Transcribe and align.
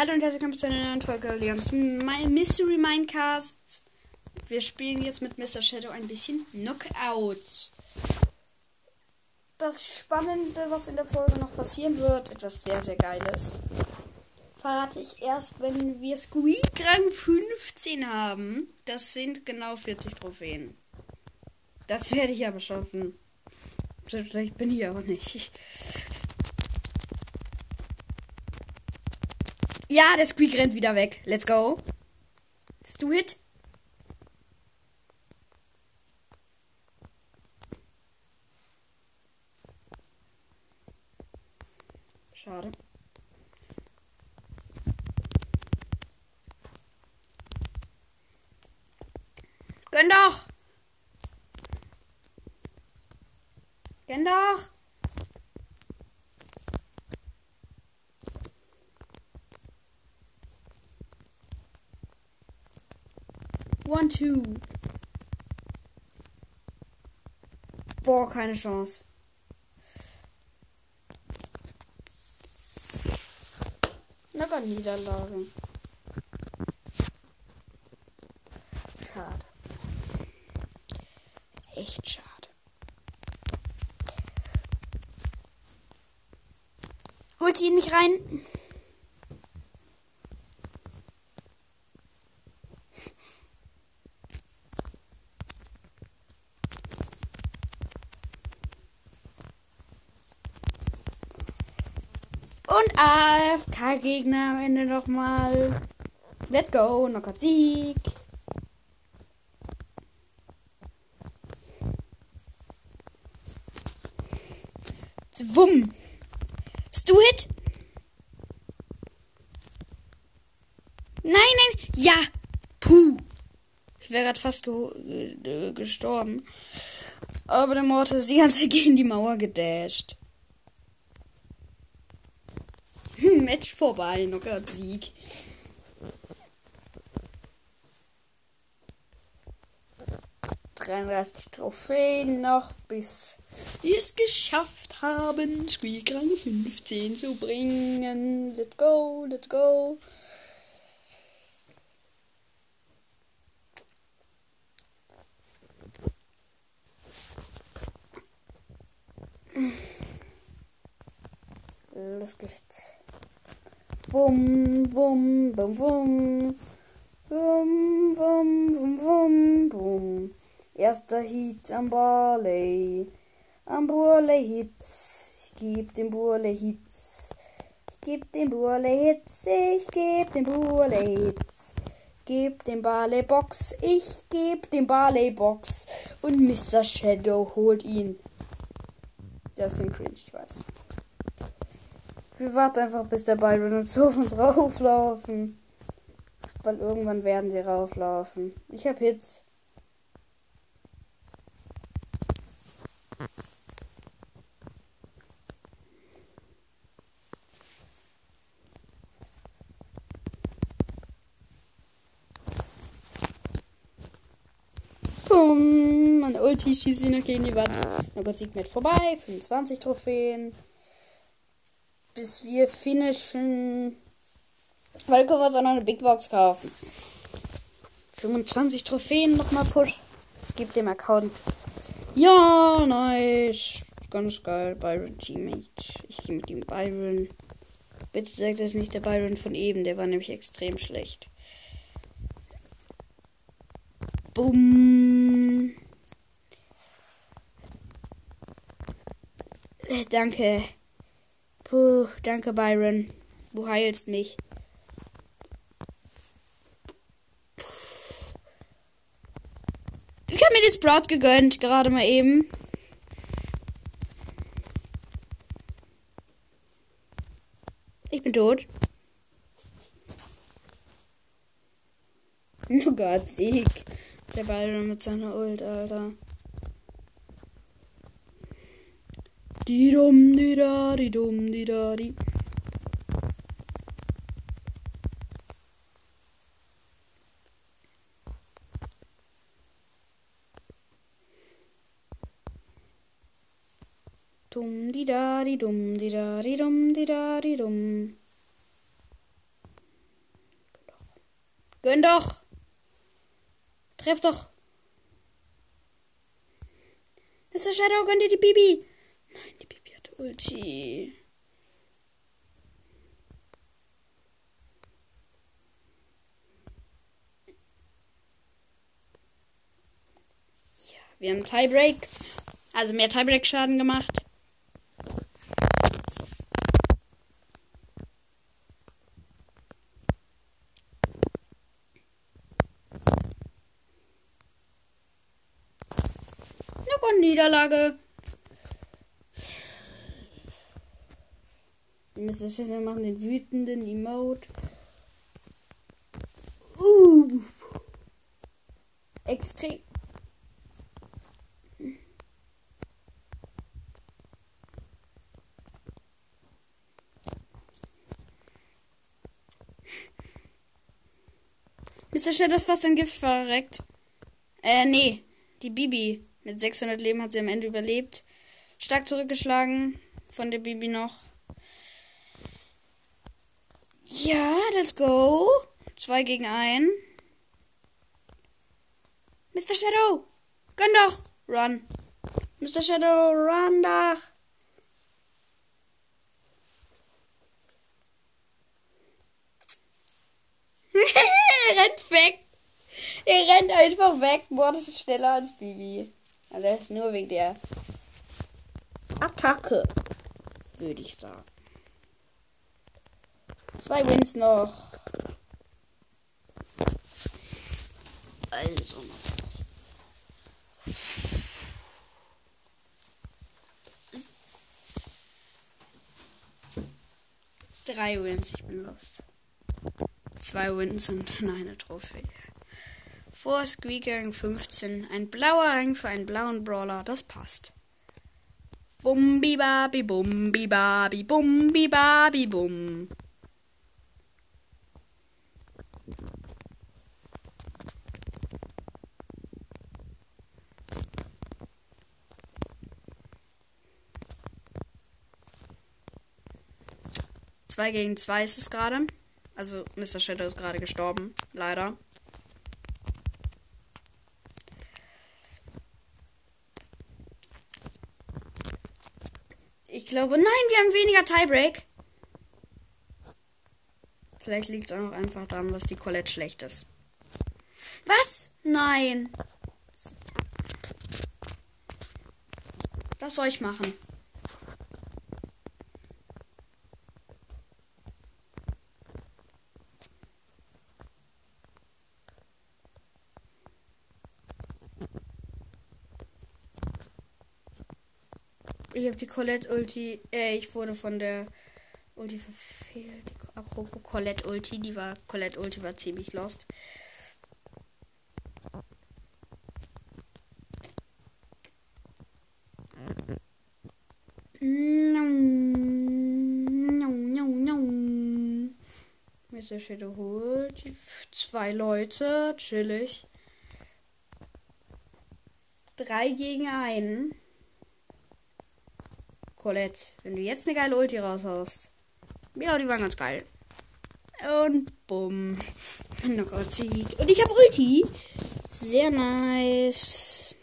Hallo 0.00 0.14
und 0.14 0.22
herzlich 0.22 0.40
willkommen 0.40 0.56
zu 0.56 0.66
einer 0.66 0.82
neuen 0.82 1.02
Folge 1.02 1.30
Leons 1.34 1.72
Mystery 1.72 2.78
Minecast. 2.78 3.82
Wir 4.48 4.62
spielen 4.62 5.02
jetzt 5.02 5.20
mit 5.20 5.36
Mr. 5.36 5.60
Shadow 5.60 5.90
ein 5.90 6.08
bisschen 6.08 6.42
Knockout. 6.52 7.72
Das 9.58 9.98
Spannende, 9.98 10.64
was 10.70 10.88
in 10.88 10.96
der 10.96 11.04
Folge 11.04 11.38
noch 11.38 11.54
passieren 11.54 11.98
wird, 11.98 12.30
etwas 12.30 12.64
sehr, 12.64 12.82
sehr 12.82 12.96
Geiles, 12.96 13.58
verrate 14.56 15.00
ich 15.00 15.20
erst, 15.20 15.60
wenn 15.60 16.00
wir 16.00 16.16
Squeak 16.16 16.82
Rang 16.82 17.10
15 17.10 18.10
haben. 18.10 18.72
Das 18.86 19.12
sind 19.12 19.44
genau 19.44 19.76
40 19.76 20.14
Trophäen. 20.14 20.78
Das 21.88 22.10
werde 22.12 22.32
ich 22.32 22.46
aber 22.46 22.60
schaffen. 22.60 23.18
Vielleicht 24.06 24.56
bin 24.56 24.70
ich 24.70 24.88
auch 24.88 25.02
nicht. 25.02 25.52
Ja, 29.92 30.04
der 30.16 30.24
Squeak 30.24 30.56
rennt 30.56 30.74
wieder 30.74 30.94
weg. 30.94 31.20
Let's 31.24 31.44
go. 31.44 31.76
Let's 32.78 32.94
do 32.94 33.10
it. 33.10 33.40
Schade. 42.32 42.70
Gönn 49.90 50.08
doch! 50.08 50.46
Gönn 54.06 54.24
doch! 54.24 54.79
One, 63.90 64.08
two. 64.08 64.40
Boah, 68.04 68.28
keine 68.28 68.52
Chance. 68.52 69.04
Locker 74.32 74.60
Niederlage. 74.60 75.44
Schade. 79.12 79.46
Echt 81.74 82.08
schade. 82.08 82.48
Holt 87.40 87.60
ihn 87.60 87.74
mich 87.74 87.92
rein. 87.92 88.40
Und 102.70 102.92
AFK-Gegner 103.60 104.52
am 104.52 104.64
Ende 104.64 104.86
nochmal. 104.86 105.80
Let's 106.48 106.70
go, 106.70 107.06
Knockout 107.08 107.38
Sieg. 107.38 107.96
Zwumm. 115.30 115.92
Do 117.06 117.18
it. 117.32 117.48
Nein, 121.24 121.34
nein. 121.34 121.88
Ja. 121.96 122.14
Puh. 122.78 123.16
Ich 123.98 124.10
wäre 124.10 124.26
gerade 124.26 124.38
fast 124.38 124.64
ge 124.64 125.36
ge 125.42 125.72
gestorben. 125.72 126.46
Aber 127.48 127.74
der 127.74 127.82
Morte 127.82 128.16
ist 128.16 128.30
die 128.30 128.36
ganze 128.36 128.60
Zeit 128.60 128.70
gegen 128.70 128.94
die 128.94 129.02
Mauer 129.02 129.36
gedasht. 129.36 130.16
Match 133.50 133.74
vorbei, 133.74 134.26
Knockout 134.26 134.70
Sieg. 134.70 135.10
Trophäen 141.50 142.40
noch, 142.42 142.72
bis 142.86 143.38
wir 143.82 143.98
es 143.98 144.14
geschafft 144.14 145.02
haben, 145.02 145.68
Squeak 145.68 146.14
Rang 146.14 146.36
15 146.36 147.16
zu 147.16 147.34
bringen. 147.40 148.54
Let's 148.54 148.76
go, 148.76 149.26
let's 149.28 149.48
go. 149.48 149.98
Los 161.92 162.38
geht's. 162.38 162.99
Bum, 164.10 164.82
bum, 164.92 165.52
bum, 165.52 165.76
bum. 165.76 166.54
Bum, 167.28 168.14
bum, 168.16 168.66
bum, 168.74 168.96
bum, 168.98 169.68
bum. 169.68 170.30
Erster 170.74 171.20
Hit 171.20 171.70
am 171.70 171.88
Barley. 171.88 173.06
Am 173.66 173.86
Burley 173.86 174.44
Hits. 174.44 175.52
Ich 175.54 175.60
geb 175.60 175.94
dem 175.94 176.10
Burley 176.10 176.56
Hits. 176.56 177.30
Ich 177.92 178.00
geb 178.00 178.32
dem 178.32 178.50
Burley 178.50 178.98
Hits. 178.98 179.46
Ich 179.46 179.86
geb 179.92 180.32
dem 180.32 180.44
Burley 180.44 181.16
Hits. 181.16 181.76
Geb 182.24 182.64
dem 182.64 182.82
Barley 182.82 183.22
Box. 183.22 183.76
Ich 183.80 184.24
geb 184.28 184.68
dem 184.72 184.88
Barley 184.88 185.30
Box. 185.30 185.86
Und 186.22 186.40
Mr. 186.40 186.82
Shadow 186.82 187.52
holt 187.54 187.84
ihn. 187.84 188.18
Das 189.54 189.74
klingt 189.74 189.94
cringe, 189.94 190.14
ich 190.14 190.34
weiß. 190.34 190.64
Wir 192.40 192.54
warten 192.54 192.78
einfach, 192.78 193.06
bis 193.06 193.24
der 193.24 193.36
Byron 193.36 193.80
und 193.80 193.86
so 193.86 194.04
auf 194.04 194.16
uns 194.16 194.32
rauflaufen. 194.38 195.58
Weil 196.62 196.78
irgendwann 196.78 197.22
werden 197.22 197.50
sie 197.50 197.58
rauflaufen. 197.58 198.54
Ich 198.68 198.86
hab 198.86 198.98
Hits. 198.98 199.42
Boom. 215.28 216.20
Meine 216.20 216.42
Ulti 216.42 216.74
schießt 216.74 217.02
sie 217.02 217.10
noch 217.10 217.22
gegen 217.22 217.44
die 217.44 217.54
Wand. 217.54 217.68
Na 218.14 218.22
Gott, 218.22 218.40
mit 218.54 218.66
vorbei. 218.66 219.18
25 219.26 219.78
Trophäen. 219.78 220.54
Bis 222.20 222.44
wir 222.44 222.68
finishen. 222.68 223.96
Weil 225.06 225.26
können 225.26 225.40
wir 225.40 225.46
uns 225.46 225.54
auch 225.54 225.62
noch 225.62 225.70
eine 225.70 225.80
Big 225.80 226.00
Box 226.00 226.28
kaufen. 226.28 226.70
25 228.12 228.84
Trophäen 228.84 229.38
nochmal 229.38 229.64
push. 229.64 229.98
Ich 230.50 230.54
gebe 230.54 230.70
dem 230.74 230.88
Account. 230.88 231.32
Ja, 232.14 232.84
nice. 232.86 233.86
Ganz 234.10 234.42
geil. 234.42 234.74
Byron 234.74 235.16
Teammate. 235.16 235.94
Ich 236.08 236.18
gehe 236.18 236.36
mit 236.36 236.50
dem 236.50 236.60
Byron. 236.60 237.30
Bitte 238.12 238.30
sagt 238.30 238.60
das 238.60 238.74
nicht 238.74 238.92
der 238.92 239.00
Byron 239.00 239.38
von 239.38 239.54
eben. 239.54 239.82
Der 239.84 239.96
war 239.96 240.06
nämlich 240.06 240.28
extrem 240.28 240.76
schlecht. 240.76 241.30
Bumm. 244.34 245.70
Danke. 250.10 250.62
Puh, 251.70 252.08
danke 252.24 252.52
Byron. 252.52 253.08
Du 253.52 253.68
heilst 253.68 254.08
mich. 254.08 254.36
Ich 260.28 260.42
habe 260.42 260.54
mir 260.54 260.66
das 260.66 260.74
Sprout 260.74 261.06
gegönnt, 261.06 261.60
gerade 261.60 261.90
mal 261.90 262.02
eben. 262.02 262.50
Ich 268.10 268.22
bin 268.24 268.32
tot. 268.32 268.66
Oh 272.68 272.90
Gott, 272.96 273.28
Sieg. 273.28 273.68
Der 274.34 274.42
Byron 274.42 274.88
mit 274.88 275.04
seiner 275.04 275.36
Ult, 275.36 275.62
Alter. 275.62 276.14
Die 279.70 279.88
dum, 279.88 280.34
die 280.34 280.56
da, 280.56 280.96
die 280.96 281.12
dum, 281.12 281.52
die 281.52 281.64
da, 281.64 281.94
die. 281.94 282.12
Dum, 294.50 294.90
die 294.90 295.04
da, 295.04 295.44
die 295.44 295.56
dum, 295.56 295.96
die 295.96 296.08
da, 296.08 296.40
die 296.40 296.56
dum, 296.56 296.92
die 296.92 297.04
da, 297.04 297.40
die 297.40 297.56
dum. 297.56 298.16
Gönn 301.82 302.02
doch. 302.02 302.42
Treff 303.98 304.20
doch. 304.20 304.50
Mr. 307.54 307.72
Shadow, 307.72 308.04
gönn 308.04 308.18
dir 308.18 308.28
die 308.28 308.36
Bibi. 308.36 308.90
Nein, 309.32 309.54
die 309.62 309.66
Bibi 309.66 309.90
hat 309.92 310.09
Ulti. 310.20 311.14
Ja, 320.92 320.98
wir 321.18 321.30
haben 321.30 321.44
Tiebreak. 321.44 321.96
Also 322.74 322.92
mehr 322.92 323.08
Tiebreak-Schaden 323.08 323.78
gemacht. 323.78 324.20
Niederlage. 337.20 337.98
Die 342.30 342.44
Mr. 342.44 342.50
Schüssel 342.50 342.80
machen 342.80 343.02
den 343.02 343.20
wütenden 343.20 343.84
Emote. 343.88 344.48
Uh. 346.78 347.40
Extrem. 349.24 349.80
Mr. 362.12 362.32
Shadow 362.32 362.54
ist 362.54 362.66
fast 362.66 362.84
ein 362.84 362.94
Gift 362.94 363.14
verreckt. 363.14 363.82
Äh, 364.62 364.84
nee. 364.84 365.24
Die 365.62 365.70
Bibi. 365.70 366.24
Mit 366.44 366.60
600 366.60 367.00
Leben 367.00 367.22
hat 367.22 367.32
sie 367.32 367.40
am 367.40 367.48
Ende 367.48 367.66
überlebt. 367.66 368.22
Stark 368.78 369.08
zurückgeschlagen 369.08 369.98
von 370.28 370.52
der 370.52 370.58
Bibi 370.60 370.86
noch. 370.86 371.29
Ja, 374.12 374.56
let's 374.74 374.96
go. 374.96 375.48
Zwei 375.96 376.24
gegen 376.24 376.44
ein. 376.44 376.88
Mr. 379.54 379.76
Shadow, 379.76 380.24
gönn 380.74 380.88
doch. 381.06 381.22
Run. 381.46 381.86
Mr. 382.58 382.82
Shadow, 382.82 383.30
run 383.30 383.84
doch. 383.84 384.20
rennt 391.76 392.10
weg. 392.10 392.40
Er 393.26 393.46
rennt 393.46 393.70
einfach 393.70 394.20
weg. 394.20 394.42
Boah, 394.50 394.72
das 394.72 394.88
ist 394.88 395.04
schneller 395.04 395.34
als 395.34 395.56
Bibi. 395.56 396.12
Also 396.50 396.94
nur 396.94 397.12
wegen 397.12 397.28
der 397.28 397.54
Attacke, 399.20 399.84
würde 400.78 401.00
ich 401.00 401.14
sagen. 401.14 401.49
Zwei 403.80 404.06
Wins 404.06 404.34
noch. 404.34 404.92
Also. 408.50 409.02
Drei 417.86 418.22
Wins, 418.22 418.52
ich 418.54 418.64
bin 418.64 418.84
los. 418.84 419.22
Zwei 420.42 420.76
Wins 420.76 421.08
und 421.08 421.42
eine 421.42 421.78
Trophäe. 421.78 422.22
Vor 423.32 423.64
Squeaker 423.64 424.30
15. 424.30 425.08
Ein 425.10 425.30
blauer 425.30 425.64
Rang 425.64 425.96
für 425.96 426.08
einen 426.08 426.26
blauen 426.26 426.64
Brawler, 426.64 427.02
das 427.02 427.22
passt. 427.22 427.72
Bumbi 429.02 429.56
babi 429.56 430.02
bumbi 430.02 430.66
babi 430.66 431.24
bumbi 431.24 431.88
babi 431.88 432.46
bum. 432.46 433.08
Zwei 447.80 447.92
gegen 447.92 448.14
zwei 448.14 448.44
ist 448.44 448.58
es 448.58 448.68
gerade. 448.68 449.06
Also 449.56 449.86
Mr. 449.96 450.20
Shadow 450.20 450.44
ist 450.44 450.58
gerade 450.58 450.78
gestorben, 450.78 451.34
leider. 451.54 451.96
glaube, 460.10 460.36
nein, 460.36 460.44
wir 460.44 460.78
haben 460.78 460.92
weniger 460.92 461.24
Tiebreak. 461.24 461.82
Vielleicht 464.38 464.68
liegt 464.68 464.90
es 464.90 464.92
auch 464.92 465.00
noch 465.00 465.12
einfach 465.12 465.46
daran, 465.46 465.72
dass 465.72 465.84
die 465.84 465.96
Colette 465.96 466.30
schlecht 466.30 466.62
ist. 466.62 466.86
Was? 468.04 468.50
Nein. 468.62 469.32
Was 473.20 473.36
soll 473.36 473.46
ich 473.46 473.60
machen? 473.60 473.94
Ich 489.00 489.06
habe 489.06 489.16
die 489.16 489.26
Colette 489.26 489.70
Ulti. 489.74 490.20
Äh, 490.30 490.58
ich 490.58 490.74
wurde 490.74 490.92
von 490.92 491.18
der 491.18 491.46
Ulti 492.16 492.38
verfehlt. 492.38 493.32
Apropos 493.54 494.02
Colette 494.02 494.46
Ulti, 494.46 494.78
die 494.78 494.94
war. 494.94 495.14
Colette 495.26 495.58
Ulti 495.58 495.82
war 495.82 495.96
ziemlich 495.96 496.34
lost. 496.34 496.66
Mr. 509.50 509.78
Shadow 509.78 510.14
holt 510.14 510.84
zwei 511.32 511.72
Leute, 511.72 512.54
chillig. 512.58 513.26
Drei 515.96 516.28
gegen 516.32 516.66
einen. 516.66 517.34
Colette, 519.60 520.00
wenn 520.22 520.36
du 520.36 520.40
jetzt 520.42 520.66
eine 520.66 520.74
geile 520.74 520.96
Ulti 520.96 521.18
raushaust. 521.18 521.90
Ja, 522.54 522.78
die 522.78 522.88
waren 522.88 523.00
ganz 523.00 523.16
geil. 523.16 523.44
Und 524.66 525.06
bumm. 525.06 525.58
Knockout-Sieg. 526.22 527.18
Und 527.18 527.30
ich 527.30 527.42
habe 527.42 527.52
Ulti. 527.52 528.02
Sehr 528.70 529.10
nice. 529.10 530.56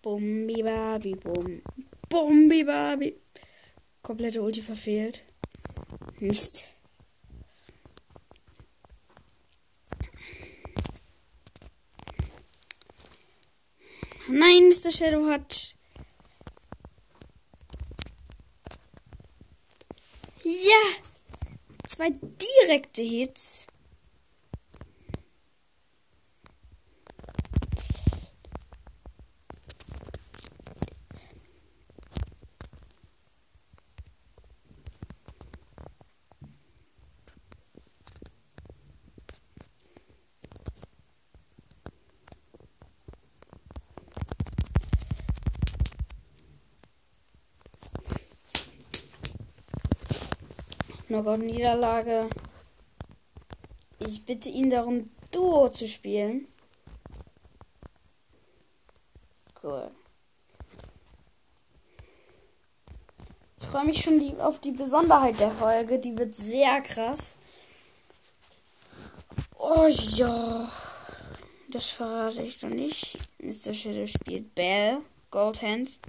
Bumbi 0.00 0.62
babi 0.62 1.14
bum. 1.16 1.62
Bumbi 2.08 2.64
babi. 2.64 3.20
Komplette 4.00 4.40
Ulti 4.40 4.62
verfehlt. 4.62 5.20
Mist. 6.18 6.66
Nein, 14.28 14.68
Mr. 14.68 14.90
Shadow 14.90 15.26
hat. 15.30 15.74
Ja! 20.44 20.82
Zwei 21.86 22.10
direkte 22.10 23.02
Hits. 23.02 23.66
Knockout-Niederlage. 51.22 52.30
Ich 53.98 54.24
bitte 54.24 54.48
ihn 54.48 54.70
darum, 54.70 55.10
Duo 55.30 55.68
zu 55.68 55.88
spielen. 55.88 56.46
Cool. 59.62 59.90
freue 63.70 63.84
mich 63.84 64.00
schon 64.02 64.18
die, 64.18 64.34
auf 64.40 64.60
die 64.60 64.70
Besonderheit 64.70 65.38
der 65.40 65.50
Folge. 65.50 65.98
Die 65.98 66.16
wird 66.16 66.34
sehr 66.34 66.80
krass. 66.80 67.38
Oh 69.58 69.86
ja. 69.88 70.68
Das 71.70 71.90
verrate 71.90 72.42
ich 72.42 72.58
doch 72.60 72.70
nicht. 72.70 73.18
Mr. 73.38 73.74
Shadow 73.74 74.06
spielt 74.06 74.54
Bell, 74.54 75.02
Goldhand. 75.30 76.00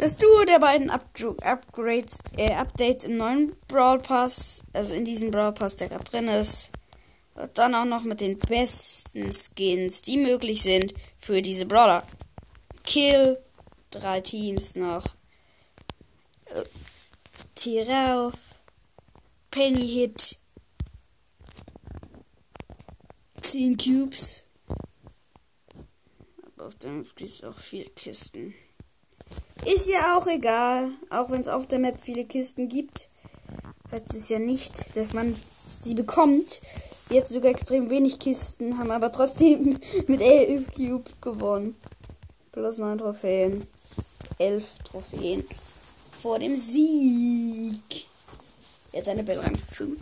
Das 0.00 0.16
Duo 0.16 0.44
der 0.46 0.60
beiden 0.60 0.88
Up 0.88 1.04
Upgrades, 1.42 2.20
äh, 2.38 2.54
Updates 2.54 3.04
im 3.04 3.18
neuen 3.18 3.54
Brawl 3.68 3.98
Pass, 3.98 4.64
also 4.72 4.94
in 4.94 5.04
diesem 5.04 5.30
Brawl 5.30 5.52
Pass, 5.52 5.76
der 5.76 5.90
gerade 5.90 6.04
drin 6.04 6.26
ist, 6.28 6.70
und 7.34 7.58
dann 7.58 7.74
auch 7.74 7.84
noch 7.84 8.04
mit 8.04 8.22
den 8.22 8.38
besten 8.38 9.30
Skins, 9.30 10.00
die 10.00 10.16
möglich 10.16 10.62
sind 10.62 10.94
für 11.18 11.42
diese 11.42 11.66
Brawler. 11.66 12.02
Kill, 12.84 13.36
drei 13.90 14.22
Teams 14.22 14.74
noch. 14.74 15.04
Tirauf, 17.54 18.38
Penny 19.50 19.86
Hit, 19.86 20.38
10 23.42 23.76
Cubes. 23.76 24.46
Aber 26.56 26.68
auf 26.68 26.74
dem 26.76 27.04
gibt 27.04 27.20
es 27.20 27.44
auch 27.44 27.58
viele 27.58 27.90
Kisten. 27.90 28.54
Ist 29.66 29.88
ja 29.88 30.16
auch 30.16 30.26
egal, 30.26 30.88
auch 31.10 31.30
wenn 31.30 31.42
es 31.42 31.48
auf 31.48 31.66
der 31.66 31.78
Map 31.78 32.00
viele 32.02 32.24
Kisten 32.24 32.68
gibt. 32.68 33.08
Heißt 33.90 34.14
es 34.14 34.28
ja 34.28 34.38
nicht, 34.38 34.96
dass 34.96 35.12
man 35.12 35.34
sie 35.66 35.94
bekommt. 35.94 36.60
Jetzt 37.10 37.32
sogar 37.32 37.50
extrem 37.50 37.90
wenig 37.90 38.18
Kisten, 38.18 38.78
haben 38.78 38.90
aber 38.90 39.12
trotzdem 39.12 39.76
mit 40.06 40.20
11 40.20 40.66
Cube 40.74 41.10
gewonnen. 41.20 41.76
Plus 42.52 42.78
9 42.78 42.98
Trophäen. 42.98 43.66
11 44.38 44.64
Trophäen 44.84 45.44
vor 46.20 46.38
dem 46.38 46.56
Sieg. 46.56 48.06
Jetzt 48.92 49.08
eine 49.08 49.22
Bell 49.22 49.38
Rang 49.38 49.58
5. 49.72 49.98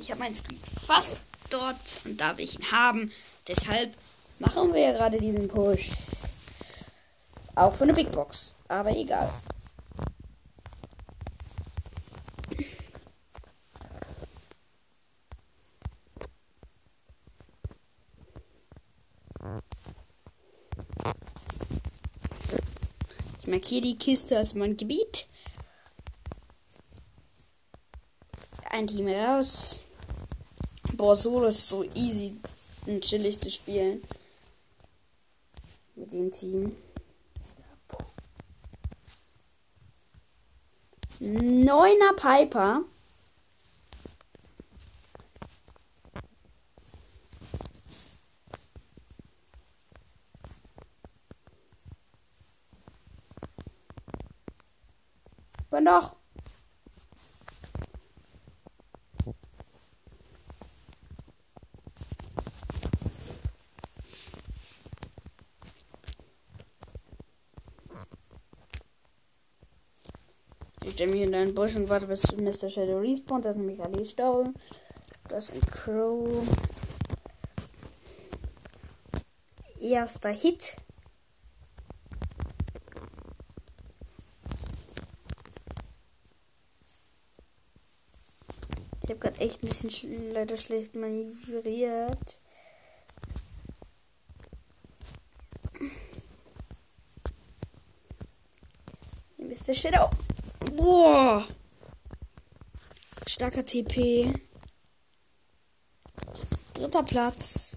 Ich 0.00 0.10
habe 0.10 0.20
meinen 0.20 0.36
Screen 0.36 0.60
fast 0.86 1.16
dort 1.50 1.76
und 2.04 2.20
da 2.20 2.36
will 2.36 2.44
ich 2.44 2.58
ihn 2.58 2.70
haben. 2.70 3.10
Deshalb 3.48 3.90
machen 4.38 4.72
wir 4.72 4.80
ja 4.80 4.92
gerade 4.92 5.18
diesen 5.18 5.48
Push. 5.48 5.90
Auch 7.54 7.74
für 7.74 7.84
eine 7.84 7.92
Big 7.92 8.10
Box. 8.12 8.56
Aber 8.68 8.90
egal. 8.90 9.30
Ich 23.40 23.46
markiere 23.46 23.82
die 23.82 23.98
Kiste 23.98 24.38
als 24.38 24.54
mein 24.54 24.76
Gebiet. 24.76 25.26
Ein 28.70 28.86
Team 28.86 29.08
raus. 29.08 29.80
Boah, 30.94 31.14
so 31.14 31.44
ist 31.44 31.68
so 31.68 31.84
easy 31.94 32.36
und 32.86 33.02
chillig 33.02 33.38
zu 33.38 33.50
spielen. 33.50 34.02
Mit 35.96 36.12
dem 36.12 36.30
Team. 36.30 36.74
Piper. 42.10 42.82
Wann 55.70 55.84
doch? 55.86 56.16
Ich 70.92 70.96
stelle 70.96 71.12
mich 71.12 71.22
in 71.22 71.34
einen 71.34 71.54
Busch 71.54 71.74
und 71.74 71.88
warte, 71.88 72.06
bis 72.06 72.36
Mr. 72.36 72.68
Shadow 72.68 72.98
respawnt. 72.98 73.46
Das 73.46 73.56
ist 73.56 73.60
nämlich 73.60 73.82
Ali 73.82 74.04
Staul. 74.04 74.52
Das 75.26 75.48
ist 75.48 75.54
ein 75.54 75.70
Crow. 75.70 76.46
Erster 79.80 80.28
Hit. 80.28 80.76
Ich 89.04 89.08
habe 89.08 89.18
gerade 89.18 89.40
echt 89.40 89.62
ein 89.62 89.68
bisschen 89.68 89.90
sch 89.90 90.04
leider 90.34 90.58
schlecht 90.58 90.94
manövriert. 90.94 92.42
Der 99.66 99.74
Shadow. 99.74 100.10
Boah. 100.76 101.44
Starker 103.26 103.64
TP. 103.64 104.30
Dritter 106.74 107.02
Platz. 107.02 107.76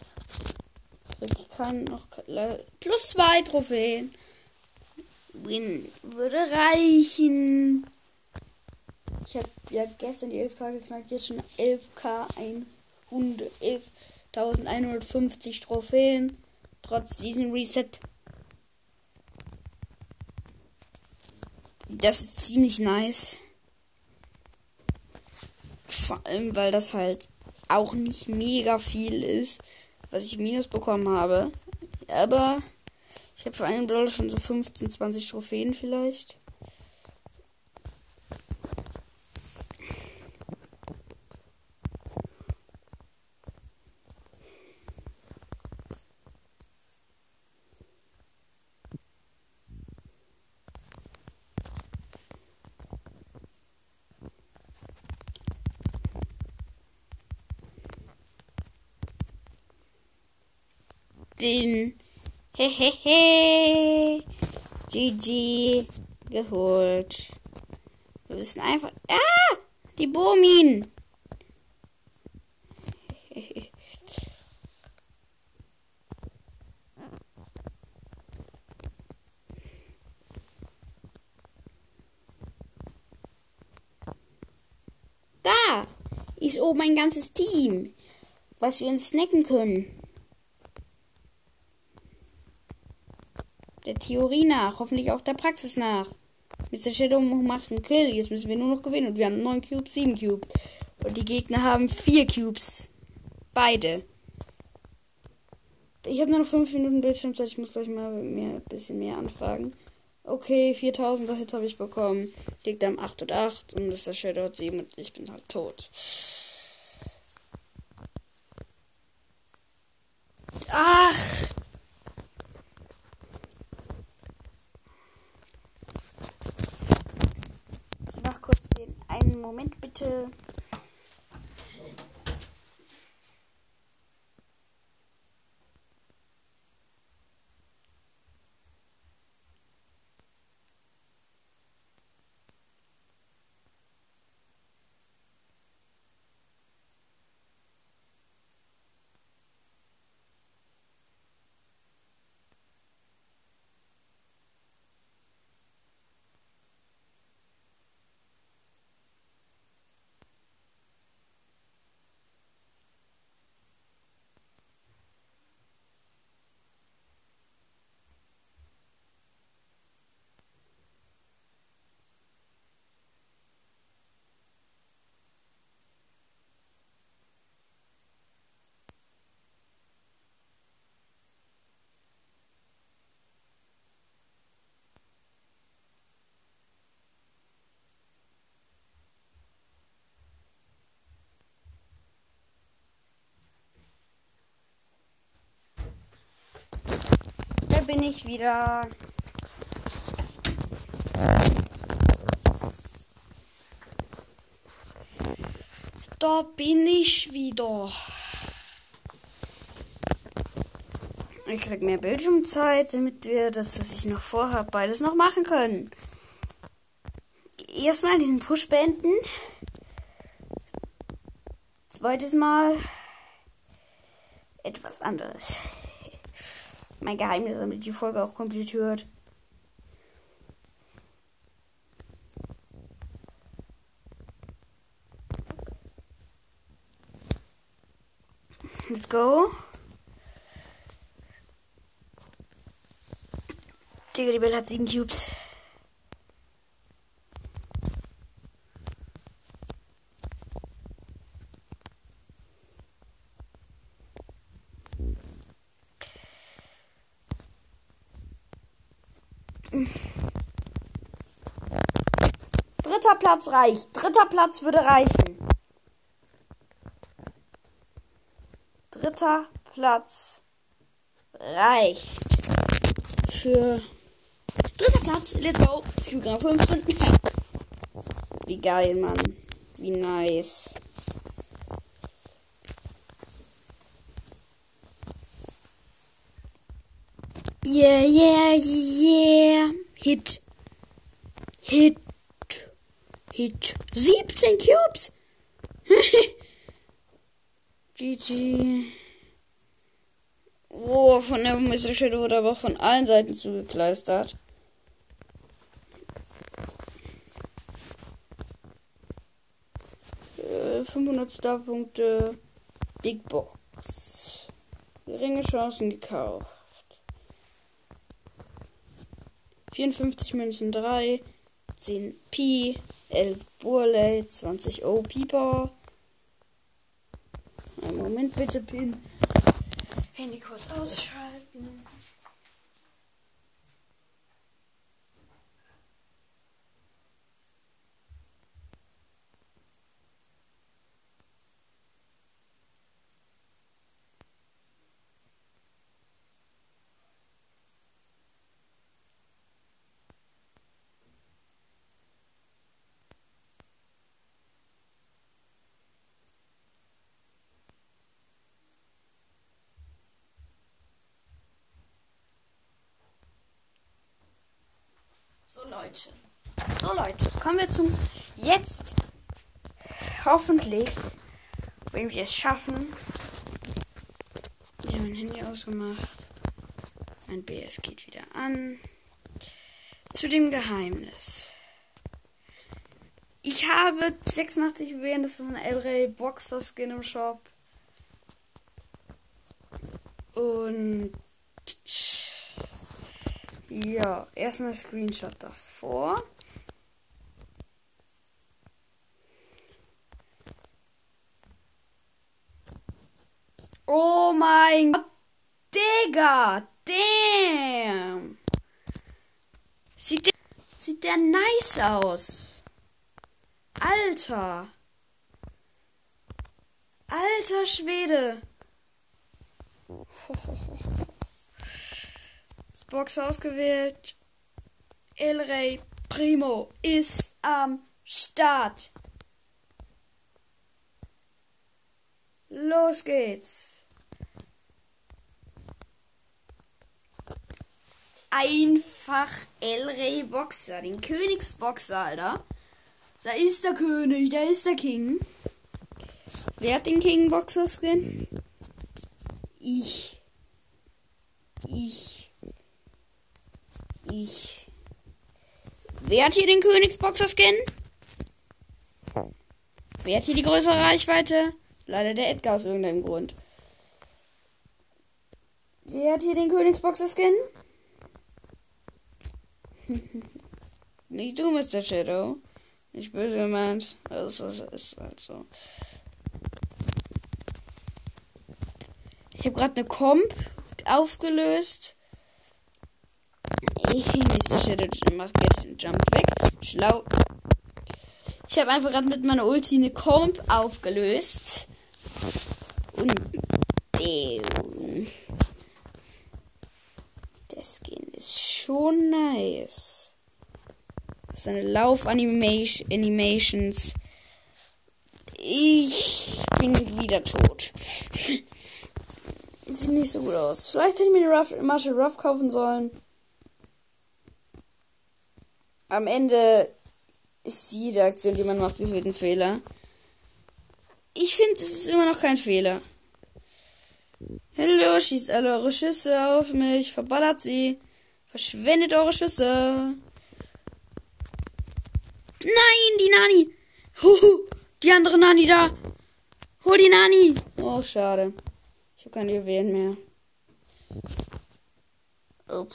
Ich 1.19 1.49
kann 1.49 1.83
noch 1.85 2.05
plus 2.79 3.07
zwei 3.09 3.41
Trophäen. 3.41 4.13
Win 5.33 5.83
würde 6.03 6.37
reichen. 6.37 7.85
Ich 9.27 9.35
habe 9.35 9.49
ja 9.71 9.83
gestern 9.97 10.29
die 10.29 10.39
11k 10.41 10.73
geknackt, 10.73 11.11
jetzt 11.11 11.27
schon 11.27 11.41
11k 11.57 12.27
11.150 13.11 15.61
Trophäen. 15.61 16.37
Trotz 16.81 17.17
diesem 17.17 17.51
Reset. 17.51 17.89
Das 21.88 22.22
ist 22.22 22.42
ziemlich 22.42 22.80
nice. 22.80 23.39
Vor 25.88 26.20
allem, 26.25 26.56
weil 26.56 26.72
das 26.72 26.94
halt 26.94 27.30
auch 27.68 27.94
nicht 27.94 28.27
mega 28.27 28.77
viel 28.77 29.24
ist, 29.24 29.62
was 30.12 30.25
ich 30.25 30.38
minus 30.38 30.68
bekommen 30.68 31.10
habe. 31.10 31.51
Aber 32.08 32.58
ich 33.38 33.46
habe 33.46 33.56
für 33.56 33.65
einen 33.65 33.88
Brawler 33.88 34.10
schon 34.10 34.30
so 34.30 34.38
15, 34.38 34.89
20 34.89 35.30
Trophäen 35.30 35.74
vielleicht. 35.74 36.38
Den 61.45 61.93
Hehehe 62.57 64.23
GG 64.91 65.85
geholt. 66.31 67.29
Wir 68.27 68.37
wissen 68.37 68.61
einfach. 68.61 68.91
Ah! 69.07 69.57
Die 69.99 70.07
Bomin! 70.07 70.91
Da 85.43 85.87
ist 86.37 86.59
oben 86.59 86.81
ein 86.81 86.95
ganzes 86.95 87.33
Team, 87.33 87.93
was 88.57 88.81
wir 88.81 88.87
uns 88.87 89.09
snacken 89.09 89.43
können. 89.43 90.04
Theorie 94.05 94.45
nach, 94.45 94.79
hoffentlich 94.79 95.12
auch 95.12 95.21
der 95.21 95.33
Praxis 95.33 95.77
nach. 95.77 96.09
Mr. 96.71 96.91
Shadow 96.91 97.19
macht 97.19 97.71
einen 97.71 97.81
Kill. 97.81 98.13
Jetzt 98.13 98.31
müssen 98.31 98.50
wir 98.50 98.57
nur 98.57 98.75
noch 98.75 98.81
gewinnen. 98.81 99.07
Und 99.07 99.17
wir 99.17 99.25
haben 99.25 99.41
9 99.41 99.62
Cubes, 99.62 99.93
7 99.93 100.17
Cubes. 100.17 100.50
Und 101.03 101.17
die 101.17 101.25
Gegner 101.25 101.63
haben 101.63 101.89
4 101.89 102.25
Cubes. 102.27 102.89
Beide. 103.53 104.03
Ich 106.05 106.21
habe 106.21 106.29
nur 106.29 106.39
noch 106.39 106.47
5 106.47 106.71
Minuten 106.74 107.01
Bildschirmzeit. 107.01 107.47
Ich 107.47 107.57
muss 107.57 107.74
gleich 107.74 107.88
mal 107.88 108.12
mehr, 108.12 108.55
ein 108.55 108.63
bisschen 108.63 109.00
mehr 109.00 109.17
anfragen. 109.17 109.74
Okay, 110.24 110.71
4000er 110.71 111.35
Hit 111.35 111.53
habe 111.53 111.65
ich 111.65 111.77
bekommen. 111.77 112.33
Liegt 112.65 112.83
am 112.83 113.00
8 113.00 113.24
und 113.24 113.31
8 113.31 113.74
und 113.75 113.88
Mr. 113.88 114.13
Shadow 114.13 114.45
hat 114.45 114.55
7 114.55 114.79
und 114.79 114.88
ich 114.97 115.13
bin 115.13 115.31
halt 115.31 115.47
tot. 115.47 115.89
Ach! 120.69 121.43
Ich 128.09 128.23
mach 128.23 128.41
kurz 128.41 128.67
den 128.77 128.95
einen 129.07 129.34
Moment 129.45 129.79
bitte. 129.79 130.31
Ich 198.07 198.25
wieder. 198.25 198.88
Da 206.19 206.41
bin 206.55 206.88
ich 206.88 207.33
wieder. 207.33 207.91
Ich 211.47 211.62
krieg 211.62 211.81
mehr 211.81 211.97
Bildschirmzeit, 211.97 212.93
damit 212.93 213.25
wir 213.25 213.51
das, 213.51 213.79
was 213.79 213.93
ich 213.93 214.05
noch 214.05 214.21
vorhabe, 214.21 214.69
beides 214.71 215.01
noch 215.01 215.15
machen 215.15 215.43
können. 215.43 215.89
Erstmal 217.83 218.17
diesen 218.17 218.39
Push 218.39 218.67
beenden. 218.67 219.13
Zweites 221.89 222.34
Mal 222.34 222.77
etwas 224.63 225.01
anderes. 225.01 225.63
Mein 227.06 227.20
Geheimnis, 227.20 227.56
damit 227.56 227.86
die 227.86 227.91
Folge 227.91 228.24
auch 228.24 228.34
komplett 228.34 228.74
hört. 228.74 229.06
Let's 238.89 239.08
go. 239.08 239.52
Digga, 244.18 244.32
die 244.32 244.39
Belle 244.39 244.58
hat 244.58 244.65
sieben 244.65 244.88
Cubes. 244.88 245.28
Dritter 262.81 263.15
Platz 263.19 263.49
reicht. 263.49 263.89
Dritter 263.93 264.25
Platz 264.27 264.61
würde 264.63 264.77
reichen. 264.77 265.38
Dritter 268.91 269.45
Platz 269.73 270.43
reicht. 271.33 272.07
Für 273.29 273.81
dritter 274.77 274.99
Platz. 275.03 275.33
Let's 275.41 275.59
go. 275.59 275.83
Es 275.97 276.07
gibt 276.07 276.23
gerade 276.23 276.39
15. 276.39 276.83
Wie 278.47 278.57
geil, 278.57 278.95
Mann. 278.95 279.35
Wie 279.77 279.91
nice. 279.91 280.73
Yeah, 287.86 288.02
yeah, 288.02 288.58
yeah. 288.58 289.71
Hit. 289.93 290.39
Hit. 291.62 291.98
Hit. 293.32 293.76
17 293.93 294.58
Cubes. 294.58 295.12
GG. 297.95 298.86
Oh, 300.69 301.21
von 301.21 301.43
der 301.43 301.60
Mr. 301.60 301.93
Shadow 301.93 302.21
wurde 302.21 302.39
aber 302.39 302.56
von 302.56 302.76
allen 302.78 303.06
Seiten 303.06 303.36
zugekleistert. 303.36 304.36
Äh, 310.39 310.84
500 310.84 311.32
Starpunkte. 311.32 312.39
Big 313.04 313.24
Box. 313.30 314.48
Geringe 315.06 315.43
Chancen 315.43 315.91
gekauft. 315.91 316.64
54 319.75 320.33
Münzen 320.35 320.71
3. 320.71 321.21
10 321.75 322.15
Pi. 322.31 322.77
11 323.09 323.45
Burley. 323.59 324.25
20 324.25 324.85
OP 324.85 325.27
Power. 325.27 325.69
Einen 327.81 327.97
Moment 327.97 328.33
bitte, 328.35 328.61
Pin. 328.61 328.95
Handy 330.13 330.39
kurz 330.39 330.69
ausschalten. 330.71 331.83
So 365.56 365.63
Leute. 365.70 366.10
So 366.82 366.94
Leute, 366.94 367.30
kommen 367.39 367.60
wir 367.60 367.70
zum 367.70 367.89
jetzt 368.36 368.94
hoffentlich, 370.26 370.89
wenn 371.94 372.10
wir 372.10 372.24
es 372.24 372.36
schaffen. 372.36 372.94
Ich 374.84 374.96
habe 374.96 375.04
mein 375.04 375.15
Handy 375.15 375.41
ausgemacht. 375.44 376.28
Mein 377.28 377.46
BS 377.46 377.82
geht 377.82 378.06
wieder 378.06 378.24
an. 378.34 378.78
Zu 380.12 380.28
dem 380.28 380.52
Geheimnis. 380.52 381.54
Ich 383.41 383.70
habe 383.70 384.13
86 384.26 384.89
Juwelen, 384.89 385.24
das 385.24 385.39
ist 385.39 385.39
ein 385.39 385.56
El 385.56 385.78
Rey 385.78 386.10
Boxer 386.10 386.60
Skin 386.60 386.91
im 386.91 387.02
Shop. 387.02 387.39
Und 390.34 391.13
ja, 393.83 394.25
erstmal 394.35 394.73
Screenshot 394.73 395.35
davor. 395.39 396.15
Oh 403.85 404.33
mein 404.38 404.93
Gott, 404.93 405.05
Digga, 405.73 406.67
damn. 406.85 408.38
Sieht 409.97 410.25
der, 410.25 410.33
sieht 410.77 411.03
der 411.03 411.17
nice 411.17 411.79
aus. 411.79 412.63
Alter. 413.81 414.67
Alter 417.07 417.65
Schwede. 417.65 418.41
Box 422.95 423.17
ausgewählt. 423.17 424.15
El 425.17 425.41
Rey 425.41 425.81
Primo 426.08 426.69
ist 426.81 427.36
am 427.41 427.81
Start. 428.05 428.93
Los 432.47 433.03
geht's. 433.03 433.84
Einfach 438.29 439.29
El 439.60 439.89
Rey 439.89 440.23
Boxer, 440.23 440.81
den 440.81 441.01
Königsboxer, 441.01 441.99
Alter. 441.99 442.45
Da 443.23 443.31
ist 443.31 443.65
der 443.65 443.73
König, 443.73 444.29
da 444.29 444.39
ist 444.43 444.65
der 444.65 444.77
King. 444.77 445.19
Wer 446.60 446.75
hat 446.75 446.86
den 446.86 447.01
King 447.01 447.29
Boxer 447.29 447.67
Skin? 447.67 448.25
Ich. 449.60 450.21
Ich. 451.67 452.14
Ich. 454.17 454.67
Wer 456.04 456.23
hat 456.25 456.36
hier 456.36 456.47
den 456.47 456.62
Königsboxer 456.62 457.28
Skin? 457.28 457.54
Wer 460.06 460.15
hat 460.15 460.23
hier 460.23 460.36
die 460.36 460.41
größere 460.41 460.80
Reichweite? 460.80 461.51
Leider 461.86 462.13
der 462.13 462.30
Edgar 462.30 462.56
aus 462.56 462.63
irgendeinem 462.63 463.04
Grund. 463.04 463.36
Wer 465.84 466.13
hat 466.13 466.21
hier 466.21 466.34
den 466.34 466.49
Königsboxer 466.49 467.08
Skin? 467.10 467.34
Nicht 471.10 471.38
du, 471.38 471.51
Mr. 471.51 471.82
Shadow. 471.82 472.38
Nicht 472.93 473.12
böse 473.12 473.36
gemeint. 473.36 473.97
Also, 474.10 474.45
es 474.45 474.62
ist 474.62 474.95
halt 474.97 475.19
so. 475.19 475.45
Ich 479.34 479.45
habe 479.45 479.56
gerade 479.56 479.75
eine 479.75 479.86
Comp 479.86 480.34
aufgelöst. 480.86 481.94
Mr. 484.03 484.60
Shadow 484.60 484.88
macht 485.15 485.41
jetzt 485.41 485.63
den 485.63 485.77
Jump 485.77 485.97
weg. 486.13 486.25
Schlau. 486.62 487.01
Ich 488.49 488.60
habe 488.60 488.71
einfach 488.71 488.91
gerade 488.91 489.08
mit 489.08 489.23
meiner 489.23 489.45
Ulti 489.45 489.75
eine 489.75 489.91
Comp 489.91 490.43
aufgelöst. 490.49 491.69
Und 492.93 493.13
der 497.51 497.62
Skin 497.62 498.10
ist 498.12 498.41
schon 498.41 499.12
nice. 499.12 500.17
Seine 501.34 501.62
Lauf-Animations. 501.62 503.93
Ich 505.39 506.43
bin 506.60 506.99
wieder 506.99 507.23
tot. 507.23 507.71
Sieht 509.67 509.89
nicht 509.89 510.12
so 510.12 510.19
gut 510.19 510.36
aus. 510.36 510.71
Vielleicht 510.71 510.99
hätte 510.99 511.03
ich 511.03 511.13
mir 511.13 511.19
die 511.19 511.27
Ruff, 511.27 511.53
Marshall 511.62 511.93
Ruff 511.93 512.17
kaufen 512.17 512.51
sollen. 512.51 512.91
Am 515.88 516.08
Ende 516.08 516.69
ist 517.43 517.74
jede 517.74 518.04
Aktion, 518.04 518.36
die 518.36 518.43
man 518.43 518.58
macht, 518.58 518.78
gefühlt 518.78 519.06
ein 519.06 519.13
Fehler. 519.13 519.62
Ich 521.15 521.36
finde, 521.36 521.62
es 521.62 521.74
ist 521.74 521.89
immer 521.89 522.12
noch 522.12 522.19
kein 522.19 522.38
Fehler. 522.38 522.82
Hallo, 524.58 525.00
schießt 525.00 525.30
alle 525.30 525.54
eure 525.54 525.71
Schüsse 525.71 526.38
auf 526.38 526.54
mich, 526.54 526.91
verballert 526.91 527.39
sie, 527.41 527.80
verschwendet 528.26 528.93
eure 528.93 529.13
Schüsse. 529.13 529.95
Nein, 532.43 532.98
die 533.00 533.10
Nani! 533.10 533.56
Huhu, 534.02 534.39
die 534.82 534.91
andere 534.91 535.17
Nani 535.17 535.45
da! 535.45 535.71
Hol 536.65 536.78
die 536.78 536.89
Nani! 536.89 537.36
Oh, 537.58 537.82
schade. 537.82 538.34
Ich 538.98 539.06
habe 539.06 539.13
keine 539.13 539.36
Juwelen 539.36 539.71
mehr. 539.71 539.98
Oh, 542.50 542.65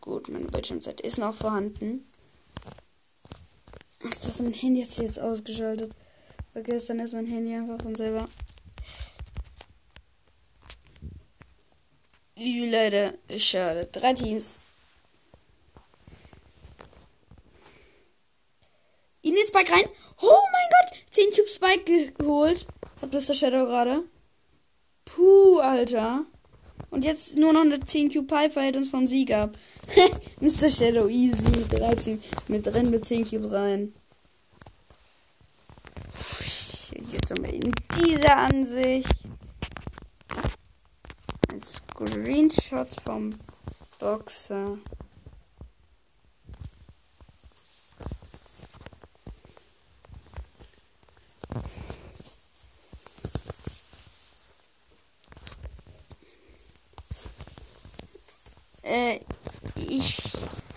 gut, 0.00 0.28
meine 0.28 0.46
Bildschirmzeit 0.46 1.00
ist 1.02 1.18
noch 1.18 1.34
vorhanden. 1.34 2.04
Ach, 4.04 4.14
das 4.14 4.38
mein 4.40 4.52
Handy 4.52 4.82
hat 4.82 4.90
sich 4.90 5.04
jetzt 5.04 5.20
ausgeschaltet. 5.20 5.94
Vergiss, 6.52 6.86
dann 6.86 7.00
ist 7.00 7.12
mein 7.12 7.26
Handy 7.26 7.54
einfach 7.54 7.82
von 7.82 7.94
selber. 7.94 8.26
Liebe 12.36 12.70
Leute, 12.70 13.18
schade. 13.38 13.88
Drei 13.92 14.12
Teams. 14.12 14.60
In 19.22 19.34
den 19.34 19.46
Spike 19.46 19.72
rein. 19.72 19.88
Oh 20.22 20.42
mein 20.52 20.68
Gott! 20.70 20.98
10 21.10 21.30
Cube 21.34 21.48
Spike 21.48 22.12
geholt. 22.12 22.66
Hat 23.00 23.12
Mr. 23.12 23.34
Shadow 23.34 23.66
gerade. 23.66 24.04
Puh, 25.04 25.58
Alter. 25.58 26.26
Und 26.96 27.04
jetzt 27.04 27.36
nur 27.36 27.52
noch 27.52 27.60
eine 27.60 27.78
10 27.78 28.10
Cube 28.10 28.26
Pipe 28.26 28.58
hält 28.58 28.78
uns 28.78 28.88
vom 28.88 29.06
Sieg 29.06 29.30
ab. 29.30 29.50
Mr. 30.40 30.70
Shadow 30.70 31.08
easy 31.08 31.48
mit 31.48 31.70
13, 31.70 32.18
mit 32.48 32.66
drin 32.66 32.88
mit 32.88 33.04
10 33.04 33.28
Cube 33.28 33.52
rein. 33.52 33.92
Jetzt 36.14 37.28
nochmal 37.28 37.54
in 37.54 37.70
dieser 37.98 38.36
Ansicht. 38.38 39.14
Ein 41.50 41.60
Screenshot 41.62 42.88
vom 43.04 43.34
Boxer. 44.00 44.78
Äh, 58.86 59.18
ich 59.74 60.32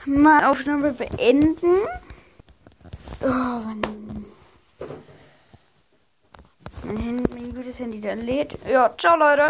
mal 0.06 0.44
Aufnahme 0.46 0.94
beenden. 0.94 1.76
Oh, 3.22 3.62
mein, 6.86 7.24
mein, 7.34 7.54
gutes 7.54 7.78
Handy 7.78 8.02
dann 8.02 8.22
lädt. 8.22 8.58
Ja, 8.68 8.92
ciao 8.98 9.16
Leute. 9.16 9.44